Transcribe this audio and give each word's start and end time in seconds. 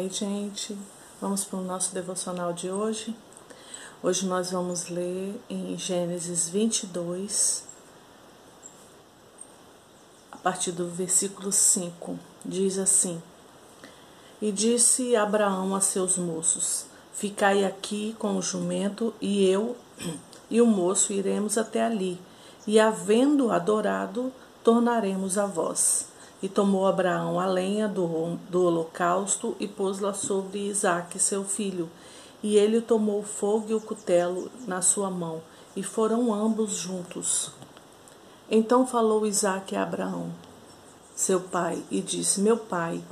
Ei, 0.00 0.08
gente, 0.08 0.78
vamos 1.20 1.44
para 1.44 1.58
o 1.58 1.64
nosso 1.64 1.92
devocional 1.92 2.52
de 2.52 2.70
hoje. 2.70 3.16
Hoje 4.00 4.26
nós 4.26 4.52
vamos 4.52 4.88
ler 4.88 5.34
em 5.50 5.76
Gênesis 5.76 6.48
22, 6.48 7.64
a 10.30 10.36
partir 10.36 10.70
do 10.70 10.88
versículo 10.88 11.50
5. 11.50 12.16
Diz 12.44 12.78
assim: 12.78 13.20
E 14.40 14.52
disse 14.52 15.16
Abraão 15.16 15.74
a 15.74 15.80
seus 15.80 16.16
moços: 16.16 16.86
Ficai 17.12 17.64
aqui 17.64 18.14
com 18.20 18.36
o 18.36 18.40
jumento, 18.40 19.12
e 19.20 19.48
eu 19.48 19.76
e 20.48 20.60
o 20.60 20.66
moço 20.66 21.12
iremos 21.12 21.58
até 21.58 21.82
ali, 21.82 22.20
e 22.68 22.78
havendo 22.78 23.50
adorado, 23.50 24.32
tornaremos 24.62 25.36
a 25.36 25.46
vós. 25.46 26.06
E 26.40 26.48
tomou 26.48 26.86
Abraão 26.86 27.40
a 27.40 27.46
lenha 27.46 27.88
do, 27.88 28.36
do 28.48 28.62
holocausto 28.62 29.56
e 29.58 29.66
pôs-la 29.66 30.14
sobre 30.14 30.68
Isaque, 30.68 31.18
seu 31.18 31.44
filho. 31.44 31.90
E 32.42 32.56
ele 32.56 32.80
tomou 32.80 33.20
o 33.20 33.24
fogo 33.24 33.66
e 33.70 33.74
o 33.74 33.80
cutelo 33.80 34.48
na 34.66 34.80
sua 34.80 35.10
mão, 35.10 35.42
e 35.74 35.82
foram 35.82 36.32
ambos 36.32 36.74
juntos. 36.74 37.50
Então 38.48 38.86
falou 38.86 39.26
Isaque 39.26 39.74
a 39.74 39.82
Abraão, 39.82 40.32
seu 41.14 41.40
pai, 41.40 41.82
e 41.90 42.00
disse: 42.00 42.40
Meu 42.40 42.56
pai. 42.56 43.02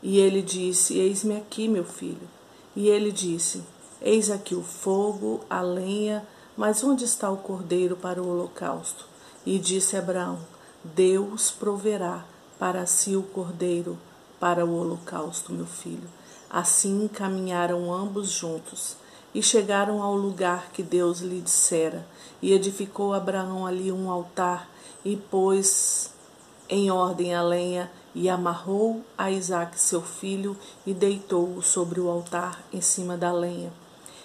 E 0.00 0.18
ele 0.18 0.40
disse: 0.40 0.96
Eis-me 0.96 1.36
aqui, 1.36 1.66
meu 1.66 1.84
filho. 1.84 2.28
E 2.76 2.88
ele 2.88 3.10
disse: 3.10 3.64
Eis 4.00 4.30
aqui 4.30 4.54
o 4.54 4.62
fogo, 4.62 5.40
a 5.50 5.60
lenha, 5.60 6.24
mas 6.56 6.84
onde 6.84 7.04
está 7.04 7.28
o 7.28 7.38
cordeiro 7.38 7.96
para 7.96 8.22
o 8.22 8.28
holocausto? 8.28 9.06
E 9.44 9.58
disse 9.58 9.96
Abraão: 9.96 10.38
Deus 10.84 11.50
proverá 11.50 12.24
para 12.58 12.86
si 12.86 13.16
o 13.16 13.22
cordeiro 13.22 13.98
para 14.38 14.64
o 14.64 14.78
holocausto, 14.78 15.52
meu 15.52 15.66
filho. 15.66 16.08
Assim 16.48 17.08
caminharam 17.08 17.92
ambos 17.92 18.30
juntos 18.30 18.96
e 19.34 19.42
chegaram 19.42 20.02
ao 20.02 20.14
lugar 20.14 20.70
que 20.72 20.82
Deus 20.82 21.20
lhe 21.20 21.40
dissera. 21.40 22.06
E 22.40 22.52
edificou 22.52 23.12
Abraão 23.12 23.66
ali 23.66 23.90
um 23.90 24.10
altar 24.10 24.68
e 25.04 25.16
pôs 25.16 26.10
em 26.68 26.90
ordem 26.90 27.34
a 27.34 27.42
lenha 27.42 27.90
e 28.14 28.28
amarrou 28.28 29.02
a 29.16 29.30
Isaque 29.30 29.78
seu 29.78 30.00
filho 30.00 30.56
e 30.86 30.94
deitou-o 30.94 31.62
sobre 31.62 32.00
o 32.00 32.08
altar 32.08 32.62
em 32.72 32.80
cima 32.80 33.16
da 33.16 33.32
lenha. 33.32 33.72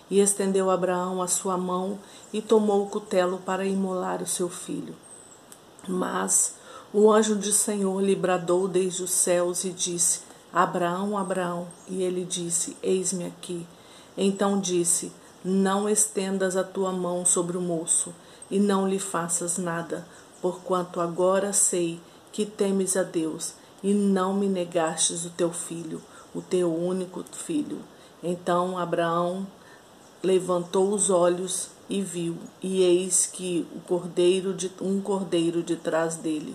E 0.10 0.20
estendeu 0.20 0.70
Abraão 0.70 1.22
a 1.22 1.28
sua 1.28 1.58
mão 1.58 2.00
e 2.34 2.42
tomou 2.42 2.84
o 2.84 2.90
cutelo 2.90 3.40
para 3.40 3.66
imolar 3.66 4.22
o 4.22 4.28
seu 4.28 4.50
filho. 4.50 4.96
Mas 5.88 6.56
o 6.94 7.10
anjo 7.10 7.36
do 7.36 7.54
Senhor 7.54 8.04
lhe 8.04 8.18
bradou 8.18 8.68
desde 8.68 9.04
os 9.04 9.12
céus 9.12 9.64
e 9.64 9.70
disse: 9.70 10.22
Abraão, 10.52 11.18
Abraão. 11.18 11.68
E 11.88 12.04
ele 12.04 12.26
disse: 12.26 12.76
Eis-me 12.84 13.26
aqui. 13.26 13.66
Então 14.18 14.60
disse: 14.60 15.10
Não 15.44 15.88
estendas 15.88 16.58
a 16.58 16.66
tua 16.66 16.92
mão 16.92 17.26
sobre 17.26 17.56
o 17.56 17.62
moço, 17.62 18.14
e 18.50 18.60
não 18.60 18.90
lhe 18.90 19.00
faças 19.00 19.58
nada, 19.58 20.06
porquanto 20.42 21.00
agora 21.00 21.54
sei 21.54 21.98
que 22.30 22.46
temes 22.46 22.98
a 22.98 23.04
Deus, 23.04 23.54
e 23.82 23.94
não 23.94 24.34
me 24.34 24.50
negastes 24.50 25.24
o 25.24 25.30
teu 25.30 25.54
filho, 25.54 26.02
o 26.36 26.42
teu 26.42 26.76
único 26.76 27.24
filho. 27.32 27.80
Então 28.22 28.78
Abraão 28.78 29.48
levantou 30.22 30.94
os 30.94 31.10
olhos 31.10 31.70
e 31.90 32.02
viu, 32.02 32.38
e 32.62 32.82
eis 32.82 33.26
que 33.26 33.66
o 33.74 33.80
cordeiro 33.80 34.54
de 34.54 34.70
um 34.82 35.00
cordeiro 35.00 35.64
de 35.64 35.78
trás 35.78 36.18
dele 36.18 36.54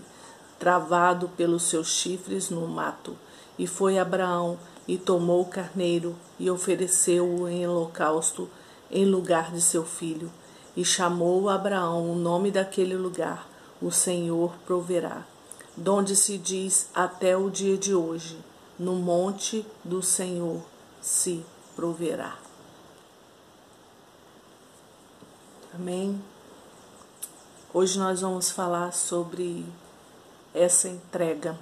travado 0.59 1.29
pelos 1.29 1.63
seus 1.63 1.87
chifres 1.89 2.49
no 2.49 2.67
mato. 2.67 3.17
E 3.57 3.65
foi 3.65 3.97
Abraão 3.97 4.57
e 4.87 4.97
tomou 4.97 5.41
o 5.41 5.45
carneiro 5.45 6.15
e 6.39 6.49
ofereceu-o 6.49 7.47
em 7.47 7.67
holocausto 7.67 8.49
em 8.89 9.05
lugar 9.05 9.51
de 9.51 9.61
seu 9.61 9.85
filho. 9.85 10.31
E 10.75 10.85
chamou 10.85 11.49
Abraão 11.49 12.11
o 12.11 12.15
nome 12.15 12.51
daquele 12.51 12.95
lugar, 12.95 13.47
o 13.81 13.91
Senhor 13.91 14.53
proverá, 14.65 15.25
donde 15.75 16.15
se 16.15 16.37
diz 16.37 16.89
até 16.93 17.35
o 17.35 17.49
dia 17.49 17.77
de 17.77 17.95
hoje, 17.95 18.37
no 18.77 18.93
monte 18.93 19.65
do 19.83 20.03
Senhor 20.03 20.61
se 21.01 21.43
proverá. 21.75 22.37
Amém? 25.73 26.21
Hoje 27.73 27.99
nós 27.99 28.21
vamos 28.21 28.49
falar 28.49 28.93
sobre 28.93 29.65
essa 30.57 30.87
entrega. 30.87 31.57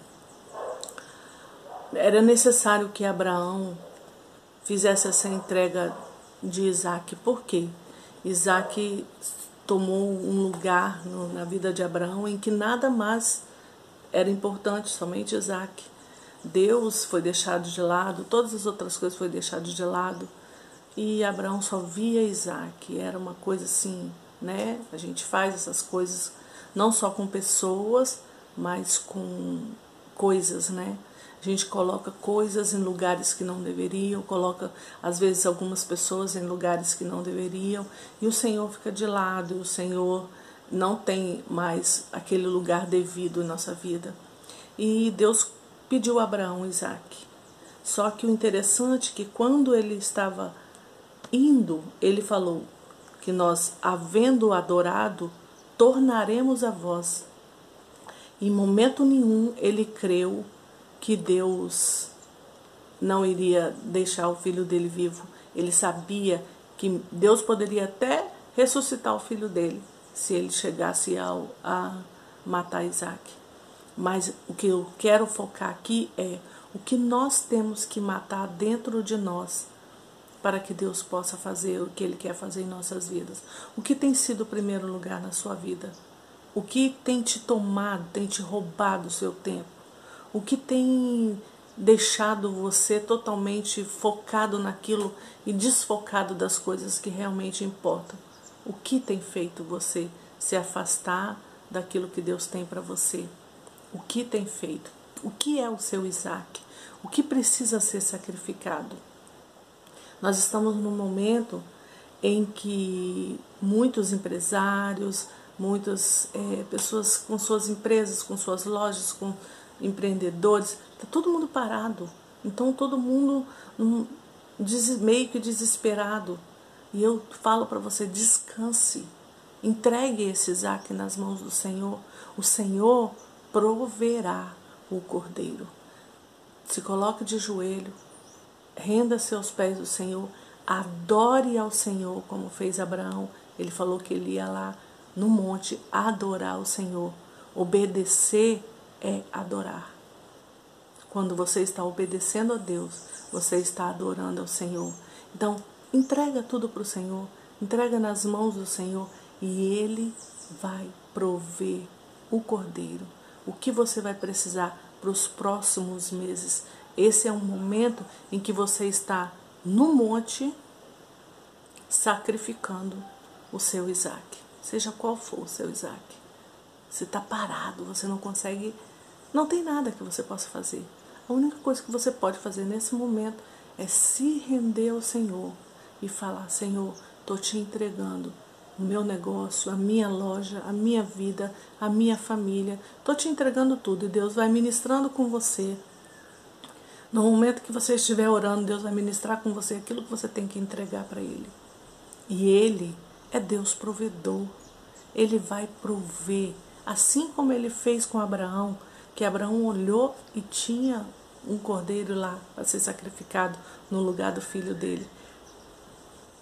Era 1.94 2.22
necessário 2.22 2.90
que 2.90 3.06
Abraão 3.06 3.78
fizesse 4.64 5.08
essa 5.08 5.28
entrega 5.28 5.96
de 6.42 6.64
Isaac. 6.64 7.16
Por 7.18 7.44
quê? 7.44 7.68
Isaac 8.24 9.06
tomou 9.66 10.12
um 10.12 10.44
lugar 10.44 11.06
no, 11.06 11.32
na 11.34 11.44
vida 11.44 11.72
de 11.72 11.84
Abraão 11.84 12.28
em 12.28 12.38
que 12.38 12.52
nada 12.52 12.90
mais 12.90 13.44
era 14.12 14.30
importante, 14.30 14.90
somente 14.90 15.36
Isaac. 15.36 15.84
Deus 16.44 17.06
foi 17.06 17.22
deixado 17.22 17.68
de 17.70 17.82
lado, 17.82 18.24
todas 18.24 18.54
as 18.54 18.66
outras 18.66 18.98
coisas 18.98 19.18
foram 19.18 19.32
deixadas 19.32 19.70
de 19.70 19.84
lado. 19.84 20.28
E 20.96 21.24
Abraão 21.24 21.62
só 21.62 21.80
via 21.80 22.24
Isaac. 22.24 22.98
Era 23.00 23.18
uma 23.18 23.34
coisa 23.36 23.66
assim, 23.66 24.12
né? 24.42 24.80
A 24.94 24.98
gente 24.98 25.24
faz 25.26 25.54
essas 25.54 25.82
coisas 25.82 26.32
não 26.74 26.92
só 26.92 27.10
com 27.10 27.26
pessoas, 27.28 28.22
mas 28.58 28.98
com 28.98 29.60
coisas, 30.16 30.70
né? 30.70 30.98
A 31.42 31.46
gente 31.46 31.66
coloca 31.68 32.10
coisas 32.10 32.74
em 32.74 32.80
lugares 32.80 33.34
que 33.34 33.44
não 33.44 33.62
deveriam, 33.62 34.22
coloca 34.22 34.72
às 35.04 35.20
vezes 35.20 35.46
algumas 35.46 35.84
pessoas 35.84 36.36
em 36.36 36.46
lugares 36.46 36.96
que 36.96 37.04
não 37.04 37.22
deveriam, 37.22 37.86
e 38.22 38.26
o 38.26 38.32
Senhor 38.32 38.72
fica 38.72 38.92
de 38.92 39.06
lado, 39.06 39.54
e 39.56 39.60
o 39.60 39.66
Senhor 39.66 40.28
não 40.72 40.96
tem 40.96 41.44
mais 41.48 42.06
aquele 42.12 42.48
lugar 42.48 42.88
devido 42.88 43.44
em 43.44 43.46
nossa 43.46 43.74
vida. 43.74 44.16
E 44.78 45.14
Deus 45.16 45.52
pediu 45.88 46.20
a 46.20 46.24
Abraão 46.24 46.66
Isaac. 46.66 47.26
Só 47.84 48.10
que 48.10 48.26
o 48.26 48.32
interessante 48.32 49.12
é 49.12 49.16
que 49.16 49.26
quando 49.26 49.76
ele 49.76 49.96
estava 49.96 50.52
indo, 51.32 51.84
ele 52.02 52.22
falou 52.22 52.64
que 53.22 53.32
nós, 53.32 53.74
havendo 53.82 54.52
adorado, 54.52 55.30
tornaremos 55.78 56.64
a 56.64 56.72
vós 56.72 57.26
em 58.46 58.52
momento 58.52 59.04
nenhum 59.04 59.54
ele 59.58 59.86
creu 59.86 60.46
que 61.00 61.16
Deus 61.16 62.10
não 63.02 63.26
iria 63.26 63.76
deixar 63.84 64.30
o 64.30 64.36
filho 64.36 64.64
dele 64.64 64.88
vivo. 64.88 65.26
Ele 65.56 65.72
sabia 65.72 66.44
que 66.78 67.02
Deus 67.12 67.42
poderia 67.42 67.86
até 67.86 68.32
ressuscitar 68.56 69.16
o 69.16 69.20
filho 69.20 69.50
dele 69.50 69.82
se 70.14 70.34
ele 70.34 70.52
chegasse 70.52 71.18
ao, 71.18 71.48
a 71.64 71.98
matar 72.46 72.84
Isaac. 72.84 73.20
Mas 73.98 74.34
o 74.48 74.54
que 74.54 74.68
eu 74.68 74.86
quero 74.98 75.26
focar 75.26 75.70
aqui 75.70 76.10
é 76.18 76.40
o 76.74 76.80
que 76.80 76.98
nós 76.98 77.42
temos 77.42 77.86
que 77.86 78.00
matar 78.00 78.48
dentro 78.48 79.02
de 79.02 79.18
nós 79.18 79.68
para 80.42 80.60
que 80.60 80.74
Deus 80.74 81.02
possa 81.02 81.38
fazer 81.38 81.82
o 81.82 81.88
que 81.88 82.04
Ele 82.04 82.16
quer 82.16 82.36
fazer 82.36 82.62
em 82.62 82.68
nossas 82.68 83.08
vidas. 83.08 83.42
O 83.76 83.82
que 83.82 83.96
tem 83.96 84.14
sido 84.14 84.42
o 84.42 84.46
primeiro 84.46 84.86
lugar 84.86 85.20
na 85.20 85.32
sua 85.32 85.56
vida? 85.56 85.92
O 86.56 86.62
que 86.62 86.96
tem 87.04 87.22
te 87.22 87.38
tomado, 87.42 88.06
tem 88.14 88.26
te 88.26 88.42
roubado 88.42 89.10
o 89.10 89.12
seu 89.12 89.34
tempo? 89.34 89.66
O 90.34 90.40
que 90.40 90.56
tem 90.56 91.40
deixado 91.76 92.50
você 92.50 92.98
totalmente 92.98 93.84
focado 93.84 94.58
naquilo 94.58 95.14
e 95.46 95.52
desfocado 95.52 96.34
das 96.34 96.58
coisas 96.58 96.98
que 96.98 97.10
realmente 97.10 97.66
importam? 97.66 98.18
O 98.66 98.72
que 98.72 99.02
tem 99.02 99.20
feito 99.20 99.66
você 99.66 100.08
se 100.40 100.56
afastar 100.56 101.38
daquilo 101.70 102.08
que 102.08 102.22
Deus 102.22 102.46
tem 102.48 102.66
para 102.66 102.80
você? 102.80 103.26
O 103.94 104.00
que 104.00 104.24
tem 104.24 104.46
feito? 104.46 104.90
O 105.22 105.30
que 105.30 105.60
é 105.60 105.70
o 105.70 105.78
seu 105.78 106.06
Isaac? 106.06 106.62
O 107.04 107.10
que 107.10 107.22
precisa 107.22 107.82
ser 107.82 108.00
sacrificado? 108.00 108.96
Nós 110.22 110.38
estamos 110.38 110.76
num 110.78 110.96
momento 110.96 111.62
em 112.24 112.46
que 112.46 113.40
muitos 113.62 114.14
empresários, 114.14 115.28
muitas 115.58 116.30
é, 116.34 116.64
pessoas 116.70 117.18
com 117.18 117.38
suas 117.40 117.70
empresas, 117.70 118.22
com 118.22 118.38
suas 118.38 118.66
lojas, 118.66 119.12
com 119.14 119.34
empreendedores, 119.82 120.78
está 120.94 121.06
todo 121.10 121.30
mundo 121.30 121.48
parado. 121.48 122.10
Então 122.44 122.72
todo 122.72 122.98
mundo 122.98 123.46
um, 123.80 124.06
meio 125.00 125.30
que 125.30 125.40
desesperado. 125.40 126.40
E 126.94 127.04
eu 127.04 127.22
falo 127.42 127.66
para 127.66 127.80
você, 127.80 128.06
descanse. 128.06 129.06
Entregue 129.64 130.24
esse 130.24 130.52
Isaac 130.52 130.94
nas 130.94 131.18
mãos 131.18 131.42
do 131.42 131.52
Senhor. 131.52 132.00
O 132.38 132.44
Senhor 132.44 133.12
proverá 133.52 134.54
o 134.90 135.02
cordeiro. 135.02 135.68
Se 136.68 136.82
coloque 136.82 137.24
de 137.24 137.38
joelho, 137.38 137.94
renda 138.76 139.18
seus 139.18 139.50
pés 139.52 139.78
do 139.78 139.86
Senhor, 139.86 140.28
adore 140.66 141.58
ao 141.58 141.72
Senhor, 141.72 142.24
como 142.28 142.50
fez 142.50 142.80
Abraão. 142.80 143.30
Ele 143.58 143.72
falou 143.72 144.00
que 144.00 144.14
ele 144.14 144.34
ia 144.34 144.48
lá 144.48 144.76
no 145.16 145.30
monte 145.30 145.80
adorar 145.92 146.60
o 146.60 146.66
Senhor. 146.66 147.14
Obedecer 147.54 148.64
é 149.02 149.22
adorar. 149.32 149.92
Quando 151.10 151.36
você 151.36 151.62
está 151.62 151.84
obedecendo 151.84 152.54
a 152.54 152.58
Deus, 152.58 153.04
você 153.32 153.58
está 153.58 153.90
adorando 153.90 154.42
ao 154.42 154.48
Senhor. 154.48 154.94
Então, 155.34 155.56
entrega 155.94 156.44
tudo 156.44 156.68
para 156.68 156.82
o 156.82 156.86
Senhor, 156.86 157.28
entrega 157.62 158.00
nas 158.00 158.26
mãos 158.26 158.56
do 158.56 158.66
Senhor 158.66 159.08
e 159.42 159.78
Ele 159.78 160.14
vai 160.62 160.90
prover 161.14 161.82
o 162.30 162.42
cordeiro. 162.42 163.06
O 163.46 163.54
que 163.54 163.72
você 163.72 164.02
vai 164.02 164.14
precisar 164.14 164.78
para 165.06 165.12
os 165.12 165.28
próximos 165.28 166.10
meses. 166.10 166.64
Esse 166.98 167.28
é 167.28 167.32
um 167.32 167.38
momento 167.38 168.04
em 168.32 168.40
que 168.40 168.52
você 168.52 168.88
está 168.88 169.32
no 169.64 169.94
monte 169.94 170.52
sacrificando 171.88 172.98
o 173.54 173.60
seu 173.60 173.88
Isaac, 173.88 174.40
seja 174.66 174.92
qual 174.92 175.16
for 175.16 175.42
o 175.42 175.48
seu 175.48 175.70
Isaac. 175.70 176.02
Você 176.90 177.04
está 177.04 177.20
parado, 177.22 177.86
você 177.86 178.08
não 178.08 178.18
consegue, 178.18 178.74
não 179.32 179.46
tem 179.46 179.64
nada 179.64 179.92
que 179.92 180.04
você 180.04 180.24
possa 180.24 180.50
fazer. 180.50 180.84
A 181.30 181.34
única 181.34 181.58
coisa 181.58 181.82
que 181.82 181.92
você 181.92 182.12
pode 182.12 182.40
fazer 182.40 182.66
nesse 182.66 182.96
momento 182.96 183.44
é 183.78 183.86
se 183.86 184.40
render 184.40 184.90
ao 184.90 185.02
Senhor 185.02 185.52
e 186.02 186.10
falar: 186.10 186.50
Senhor, 186.50 186.94
estou 187.20 187.38
te 187.38 187.58
entregando 187.58 188.34
o 188.80 188.82
meu 188.82 189.04
negócio, 189.04 189.72
a 189.72 189.76
minha 189.76 190.10
loja, 190.10 190.62
a 190.66 190.74
minha 190.74 191.04
vida, 191.04 191.54
a 191.80 191.90
minha 191.90 192.18
família. 192.18 192.80
Estou 192.98 193.14
te 193.14 193.28
entregando 193.28 193.78
tudo 193.78 194.06
e 194.06 194.10
Deus 194.10 194.34
vai 194.34 194.50
ministrando 194.50 195.10
com 195.10 195.28
você. 195.28 195.78
No 197.14 197.24
momento 197.24 197.62
que 197.62 197.72
você 197.72 197.96
estiver 197.96 198.30
orando, 198.30 198.66
Deus 198.66 198.82
vai 198.82 198.92
ministrar 198.92 199.42
com 199.42 199.54
você 199.54 199.76
aquilo 199.76 200.04
que 200.04 200.10
você 200.10 200.28
tem 200.28 200.48
que 200.48 200.60
entregar 200.60 201.04
para 201.04 201.22
Ele. 201.22 201.50
E 202.28 202.50
Ele 202.50 202.96
é 203.32 203.40
Deus 203.40 203.74
provedor. 203.74 204.46
Ele 205.14 205.38
vai 205.38 205.68
prover. 205.82 206.54
Assim 206.86 207.30
como 207.30 207.52
ele 207.52 207.70
fez 207.70 208.06
com 208.06 208.20
Abraão, 208.20 208.78
que 209.16 209.24
Abraão 209.24 209.66
olhou 209.66 210.16
e 210.36 210.42
tinha 210.42 211.06
um 211.48 211.58
cordeiro 211.58 212.14
lá 212.14 212.40
para 212.54 212.64
ser 212.64 212.80
sacrificado 212.80 213.58
no 213.90 214.02
lugar 214.02 214.32
do 214.32 214.42
filho 214.42 214.74
dele. 214.74 215.08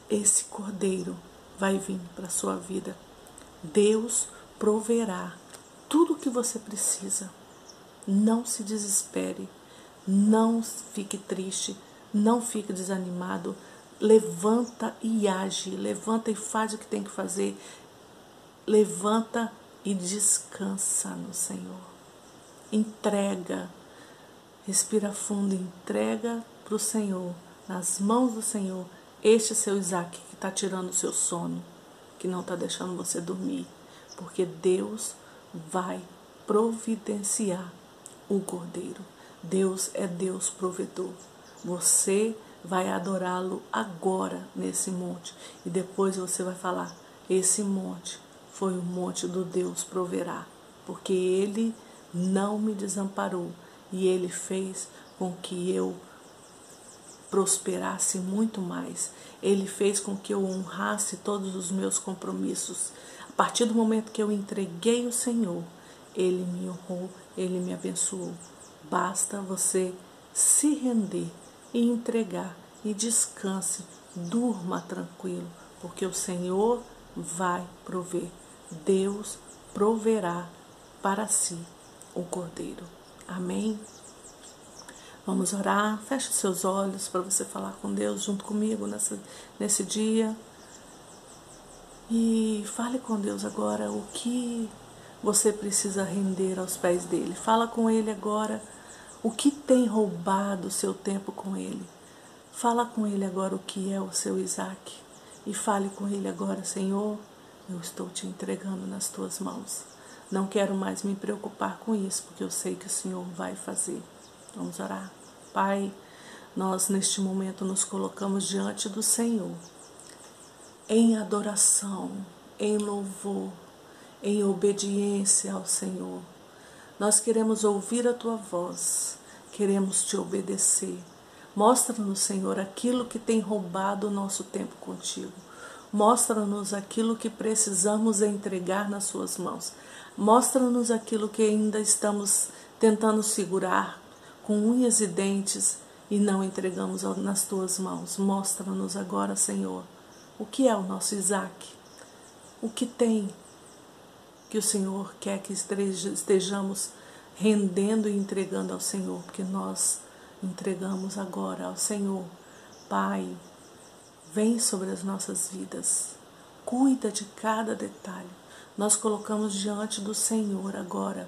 Esse 0.10 0.46
cordeiro 0.46 1.16
vai 1.58 1.78
vir 1.78 2.00
para 2.16 2.28
a 2.28 2.32
sua 2.32 2.56
vida. 2.56 2.96
Deus 3.62 4.28
proverá 4.60 5.34
tudo 5.88 6.14
o 6.14 6.18
que 6.18 6.30
você 6.30 6.60
precisa. 6.60 7.30
Não 8.06 8.46
se 8.46 8.64
desespere, 8.64 9.48
não 10.06 10.62
fique 10.62 11.18
triste, 11.18 11.78
não 12.14 12.42
fique 12.42 12.74
desanimado. 12.74 13.56
Levanta 14.04 14.94
e 15.02 15.30
age, 15.30 15.70
levanta 15.70 16.30
e 16.30 16.36
faz 16.36 16.74
o 16.74 16.78
que 16.78 16.86
tem 16.86 17.02
que 17.02 17.10
fazer. 17.10 17.58
Levanta 18.68 19.50
e 19.86 19.94
descansa 19.94 21.12
no 21.12 21.34
Senhor. 21.34 21.80
Entrega, 22.70 23.70
respira 24.68 25.14
fundo, 25.14 25.56
entrega 25.56 26.44
para 26.66 26.76
o 26.76 26.80
Senhor, 26.80 27.34
nas 27.66 27.98
mãos 27.98 28.34
do 28.34 28.42
Senhor, 28.42 28.86
este 29.24 29.56
seu 29.56 29.78
Isaac 29.78 30.20
que 30.20 30.36
está 30.36 30.52
tirando 30.52 30.90
o 30.90 30.94
seu 30.94 31.14
sono, 31.14 31.64
que 32.20 32.28
não 32.28 32.42
está 32.42 32.58
deixando 32.58 32.98
você 32.98 33.22
dormir, 33.22 33.66
porque 34.18 34.46
Deus 34.46 35.16
vai 35.72 36.02
providenciar 36.46 37.72
o 38.28 38.42
cordeiro. 38.42 39.00
Deus 39.42 39.92
é 39.94 40.06
Deus 40.08 40.50
provedor. 40.50 41.14
Você 41.64 42.36
vai 42.64 42.90
adorá-lo 42.90 43.62
agora 43.72 44.48
nesse 44.56 44.90
monte 44.90 45.36
e 45.66 45.70
depois 45.70 46.16
você 46.18 46.44
vai 46.44 46.56
falar: 46.56 46.96
esse 47.30 47.62
monte 47.64 48.20
foi 48.52 48.78
o 48.78 48.82
monte 48.82 49.28
do 49.28 49.44
Deus 49.44 49.84
proverá, 49.84 50.46
porque 50.86 51.14
ele 51.14 51.74
não 52.14 52.60
me 52.60 52.74
desamparou 52.74 53.52
e 53.92 54.08
ele 54.08 54.30
fez 54.30 54.88
com 55.18 55.34
que 55.42 55.72
eu 55.72 55.96
prosperasse 57.30 58.20
muito 58.20 58.62
mais. 58.62 59.12
Ele 59.42 59.68
fez 59.68 60.00
com 60.00 60.16
que 60.16 60.34
eu 60.34 60.46
honrasse 60.46 61.18
todos 61.18 61.56
os 61.56 61.72
meus 61.72 61.98
compromissos. 61.98 62.92
A 63.28 63.32
partir 63.36 63.66
do 63.66 63.74
momento 63.74 64.12
que 64.12 64.22
eu 64.22 64.32
entreguei 64.32 65.08
o 65.08 65.12
Senhor, 65.12 65.64
ele 66.16 66.46
me 66.46 66.70
honrou, 66.70 67.10
ele 67.36 67.60
me 67.60 67.74
abençoou. 67.74 68.34
Basta 68.90 69.42
você 69.42 69.94
se 70.32 70.76
render 70.76 71.32
e 71.74 71.90
entregar 71.90 72.56
e 72.86 72.94
descanse, 72.94 73.84
durma 74.16 74.82
tranquilo, 74.82 75.48
porque 75.82 76.06
o 76.06 76.14
Senhor 76.14 76.82
vai 77.16 77.66
prover. 77.86 78.30
Deus 78.86 79.38
proverá 79.74 80.48
para 81.02 81.28
si 81.28 81.58
o 82.14 82.24
cordeiro. 82.24 82.84
Amém? 83.28 83.80
Vamos 85.26 85.54
orar. 85.54 86.00
Feche 86.02 86.34
seus 86.34 86.66
olhos 86.66 87.08
para 87.08 87.22
você 87.22 87.46
falar 87.46 87.74
com 87.82 87.94
Deus 87.94 88.24
junto 88.24 88.44
comigo 88.44 88.86
nessa, 88.88 89.18
nesse 89.60 89.84
dia. 89.84 90.36
E 92.12 92.64
fale 92.68 93.00
com 93.00 93.20
Deus 93.20 93.46
agora 93.46 93.90
o 93.92 94.04
que 94.14 94.70
você 95.24 95.54
precisa 95.54 96.04
render 96.04 96.60
aos 96.60 96.76
pés 96.76 97.06
dele. 97.06 97.34
Fala 97.34 97.68
com 97.68 97.90
ele 97.90 98.12
agora 98.12 98.62
o 99.24 99.32
que 99.32 99.50
tem 99.50 99.88
roubado 99.88 100.68
o 100.68 100.72
seu 100.72 100.94
tempo 100.94 101.32
com 101.32 101.56
ele. 101.56 101.84
Fala 102.52 102.86
com 102.86 103.08
ele 103.08 103.24
agora 103.24 103.56
o 103.56 103.60
que 103.60 103.92
é 103.92 104.00
o 104.00 104.12
seu 104.12 104.38
Isaac. 104.38 104.94
E 105.48 105.54
fale 105.54 105.90
com 105.90 106.08
ele 106.08 106.28
agora, 106.28 106.64
Senhor, 106.64 107.18
eu 107.70 107.80
estou 107.80 108.10
te 108.10 108.28
entregando 108.28 108.86
nas 108.86 109.08
tuas 109.08 109.40
mãos. 109.40 109.84
Não 110.30 110.46
quero 110.46 110.76
mais 110.76 111.04
me 111.04 111.16
preocupar 111.16 111.78
com 111.80 111.96
isso, 111.96 112.24
porque 112.24 112.44
eu 112.44 112.52
sei 112.52 112.76
que 112.76 112.88
o 112.88 112.90
Senhor 112.90 113.24
vai 113.36 113.56
fazer. 113.56 114.02
Vamos 114.56 114.80
orar. 114.80 115.12
Pai, 115.54 115.92
nós 116.56 116.90
neste 116.90 117.22
momento 117.22 117.64
nos 117.64 117.84
colocamos 117.84 118.48
diante 118.48 118.90
do 118.90 119.02
Senhor 119.02 119.56
em 120.88 121.16
adoração, 121.16 122.12
em 122.60 122.78
louvor, 122.78 123.50
em 124.22 124.44
obediência 124.44 125.54
ao 125.54 125.66
Senhor. 125.66 126.22
Nós 127.00 127.20
queremos 127.20 127.64
ouvir 127.64 128.08
a 128.08 128.14
tua 128.14 128.36
voz, 128.36 129.18
queremos 129.52 130.04
te 130.04 130.16
obedecer. 130.16 131.00
Mostra-nos, 131.56 132.20
Senhor, 132.20 132.60
aquilo 132.60 133.06
que 133.06 133.20
tem 133.20 133.40
roubado 133.40 134.08
o 134.08 134.12
nosso 134.12 134.44
tempo 134.44 134.76
contigo. 134.80 135.32
Mostra-nos 135.92 136.74
aquilo 136.74 137.16
que 137.16 137.30
precisamos 137.30 138.22
entregar 138.22 138.90
nas 138.90 139.04
Suas 139.04 139.38
mãos. 139.38 139.74
Mostra-nos 140.18 140.90
aquilo 140.90 141.30
que 141.30 141.44
ainda 141.44 141.80
estamos 141.80 142.48
tentando 142.80 143.24
segurar 143.24 144.02
com 144.44 144.58
unhas 144.58 145.02
e 145.02 145.08
dentes 145.08 145.78
e 146.10 146.20
não 146.20 146.44
entregamos 146.44 147.04
nas 147.18 147.46
tuas 147.46 147.80
mãos. 147.80 148.18
Mostra-nos 148.18 148.96
agora, 148.96 149.36
Senhor, 149.36 149.84
o 150.38 150.46
que 150.46 150.68
é 150.68 150.76
o 150.76 150.84
nosso 150.84 151.16
Isaac, 151.16 151.70
o 152.62 152.70
que 152.70 152.86
tem 152.86 153.30
que 154.54 154.58
o 154.60 154.62
Senhor 154.62 155.16
quer 155.20 155.40
que 155.40 155.52
estejamos 155.52 156.92
rendendo 157.36 158.08
e 158.08 158.16
entregando 158.16 158.72
ao 158.72 158.80
Senhor, 158.80 159.20
porque 159.24 159.44
nós 159.44 160.02
entregamos 160.44 161.18
agora 161.18 161.66
ao 161.66 161.76
Senhor. 161.76 162.24
Pai, 162.88 163.36
vem 164.32 164.60
sobre 164.60 164.92
as 164.92 165.02
nossas 165.02 165.50
vidas, 165.52 166.10
cuida 166.64 167.10
de 167.10 167.26
cada 167.26 167.74
detalhe 167.74 168.30
nós 168.78 168.96
colocamos 168.96 169.56
diante 169.56 170.00
do 170.00 170.14
Senhor 170.14 170.76
agora 170.76 171.28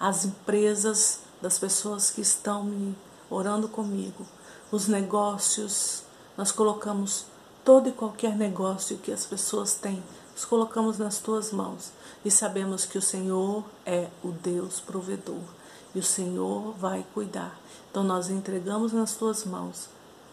as 0.00 0.24
empresas 0.24 1.20
das 1.40 1.56
pessoas 1.56 2.10
que 2.10 2.22
estão 2.22 2.64
me 2.64 2.96
orando 3.30 3.68
comigo, 3.68 4.26
os 4.72 4.88
negócios, 4.88 6.02
nós 6.36 6.50
colocamos 6.50 7.26
todo 7.64 7.88
e 7.88 7.92
qualquer 7.92 8.34
negócio 8.34 8.98
que 8.98 9.12
as 9.12 9.24
pessoas 9.24 9.74
têm, 9.74 10.02
nós 10.34 10.44
colocamos 10.44 10.98
nas 10.98 11.18
tuas 11.18 11.52
mãos 11.52 11.92
e 12.24 12.30
sabemos 12.30 12.84
que 12.84 12.98
o 12.98 13.02
Senhor 13.02 13.64
é 13.86 14.08
o 14.22 14.32
Deus 14.32 14.80
provedor 14.80 15.42
e 15.94 15.98
o 15.98 16.02
Senhor 16.02 16.72
vai 16.72 17.06
cuidar. 17.14 17.58
Então 17.90 18.04
nós 18.04 18.28
entregamos 18.28 18.92
nas 18.92 19.14
tuas 19.14 19.44
mãos 19.44 19.88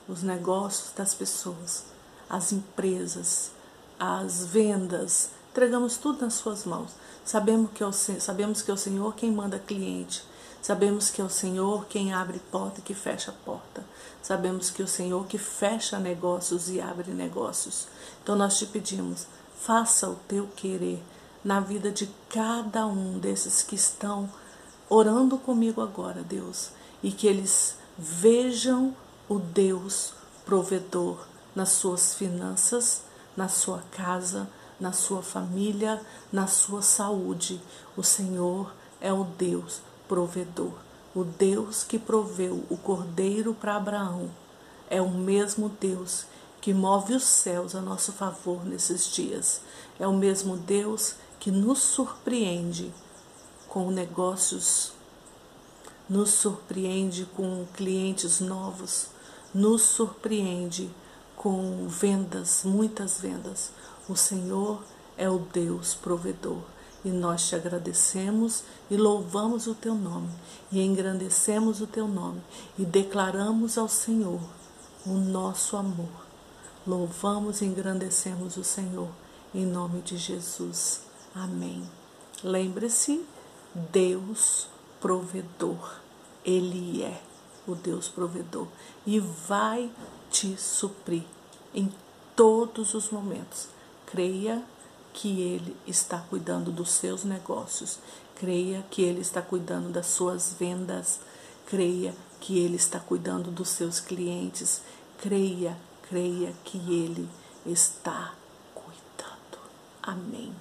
os 0.09 0.23
negócios 0.23 0.91
das 0.93 1.13
pessoas, 1.13 1.85
as 2.29 2.51
empresas, 2.51 3.51
as 3.99 4.43
vendas, 4.45 5.29
Entregamos 5.51 5.97
tudo 5.97 6.21
nas 6.21 6.35
suas 6.35 6.63
mãos. 6.63 6.91
Sabemos 7.25 7.71
que, 7.75 7.83
é 7.83 7.85
o, 7.85 7.91
sabemos 7.91 8.61
que 8.61 8.71
é 8.71 8.73
o 8.73 8.77
Senhor 8.77 9.13
quem 9.15 9.29
manda 9.29 9.59
cliente. 9.59 10.23
Sabemos 10.61 11.09
que 11.09 11.19
é 11.19 11.25
o 11.25 11.29
Senhor 11.29 11.85
quem 11.87 12.13
abre 12.13 12.39
porta 12.49 12.79
e 12.79 12.83
que 12.83 12.93
fecha 12.93 13.33
porta. 13.43 13.83
Sabemos 14.23 14.69
que 14.69 14.81
é 14.81 14.85
o 14.85 14.87
Senhor 14.87 15.25
que 15.25 15.37
fecha 15.37 15.99
negócios 15.99 16.69
e 16.69 16.79
abre 16.79 17.11
negócios. 17.11 17.87
Então 18.23 18.37
nós 18.37 18.57
te 18.57 18.65
pedimos, 18.65 19.27
faça 19.63 20.09
o 20.09 20.15
teu 20.27 20.47
querer 20.55 21.01
na 21.43 21.59
vida 21.59 21.91
de 21.91 22.09
cada 22.29 22.87
um 22.87 23.19
desses 23.19 23.61
que 23.61 23.75
estão 23.75 24.29
orando 24.89 25.37
comigo 25.37 25.81
agora, 25.81 26.23
Deus, 26.23 26.71
e 27.03 27.11
que 27.11 27.27
eles 27.27 27.77
vejam 27.97 28.95
o 29.29 29.37
Deus 29.37 30.13
provedor 30.45 31.27
nas 31.55 31.69
suas 31.69 32.13
finanças, 32.13 33.03
na 33.37 33.47
sua 33.47 33.83
casa, 33.91 34.49
na 34.79 34.91
sua 34.91 35.21
família, 35.21 36.01
na 36.31 36.47
sua 36.47 36.81
saúde. 36.81 37.61
O 37.95 38.03
Senhor 38.03 38.73
é 38.99 39.13
o 39.13 39.23
Deus 39.23 39.81
provedor. 40.07 40.73
O 41.13 41.23
Deus 41.23 41.83
que 41.83 41.99
proveu 41.99 42.65
o 42.69 42.77
cordeiro 42.77 43.53
para 43.53 43.75
Abraão 43.75 44.31
é 44.89 45.01
o 45.01 45.09
mesmo 45.09 45.69
Deus 45.69 46.25
que 46.61 46.73
move 46.73 47.15
os 47.15 47.23
céus 47.23 47.73
a 47.73 47.81
nosso 47.81 48.11
favor 48.13 48.63
nesses 48.63 49.11
dias. 49.11 49.61
É 49.99 50.07
o 50.07 50.13
mesmo 50.13 50.55
Deus 50.55 51.15
que 51.39 51.49
nos 51.49 51.79
surpreende 51.79 52.93
com 53.67 53.89
negócios, 53.89 54.93
nos 56.07 56.29
surpreende 56.29 57.25
com 57.35 57.65
clientes 57.73 58.39
novos, 58.39 59.07
nos 59.53 59.81
surpreende 59.81 60.89
com 61.35 61.87
vendas, 61.87 62.61
muitas 62.63 63.19
vendas. 63.19 63.71
O 64.07 64.15
Senhor 64.15 64.83
é 65.17 65.27
o 65.27 65.39
Deus 65.39 65.95
provedor. 65.95 66.61
E 67.03 67.09
nós 67.09 67.47
te 67.47 67.55
agradecemos 67.55 68.63
e 68.87 68.95
louvamos 68.95 69.65
o 69.65 69.73
teu 69.73 69.95
nome, 69.95 70.29
e 70.71 70.79
engrandecemos 70.79 71.81
o 71.81 71.87
teu 71.87 72.07
nome, 72.07 72.43
e 72.77 72.85
declaramos 72.85 73.75
ao 73.75 73.89
Senhor 73.89 74.39
o 75.03 75.13
nosso 75.13 75.75
amor. 75.75 76.30
Louvamos 76.85 77.61
e 77.61 77.65
engrandecemos 77.65 78.57
o 78.57 78.63
Senhor, 78.63 79.09
em 79.53 79.65
nome 79.65 80.01
de 80.01 80.17
Jesus. 80.17 81.01
Amém. 81.35 81.87
Lembre-se, 82.43 83.23
Deus 83.73 84.67
provedor. 84.99 85.99
Ele 86.43 87.03
é 87.03 87.21
o 87.67 87.75
Deus 87.75 88.07
provedor 88.07 88.67
e 89.05 89.19
vai 89.19 89.91
te 90.31 90.57
suprir 90.57 91.23
em 91.71 91.93
todos 92.35 92.95
os 92.95 93.11
momentos. 93.11 93.67
Creia 94.07 94.63
que 95.13 95.39
Ele 95.39 95.77
está 95.85 96.17
cuidando 96.17 96.71
dos 96.71 96.89
seus 96.91 97.23
negócios. 97.23 97.99
Creia 98.35 98.83
que 98.89 99.03
Ele 99.03 99.21
está 99.21 99.41
cuidando 99.41 99.89
das 99.89 100.07
suas 100.07 100.55
vendas. 100.59 101.19
Creia 101.67 102.15
que 102.39 102.57
Ele 102.57 102.75
está 102.75 102.99
cuidando 102.99 103.51
dos 103.51 103.69
seus 103.69 103.99
clientes. 103.99 104.81
Creia, 105.19 105.77
creia 106.11 106.51
que 106.65 106.77
Ele 106.77 107.29
está 107.65 108.33
cuidando. 108.75 109.57
Amém. 110.03 110.53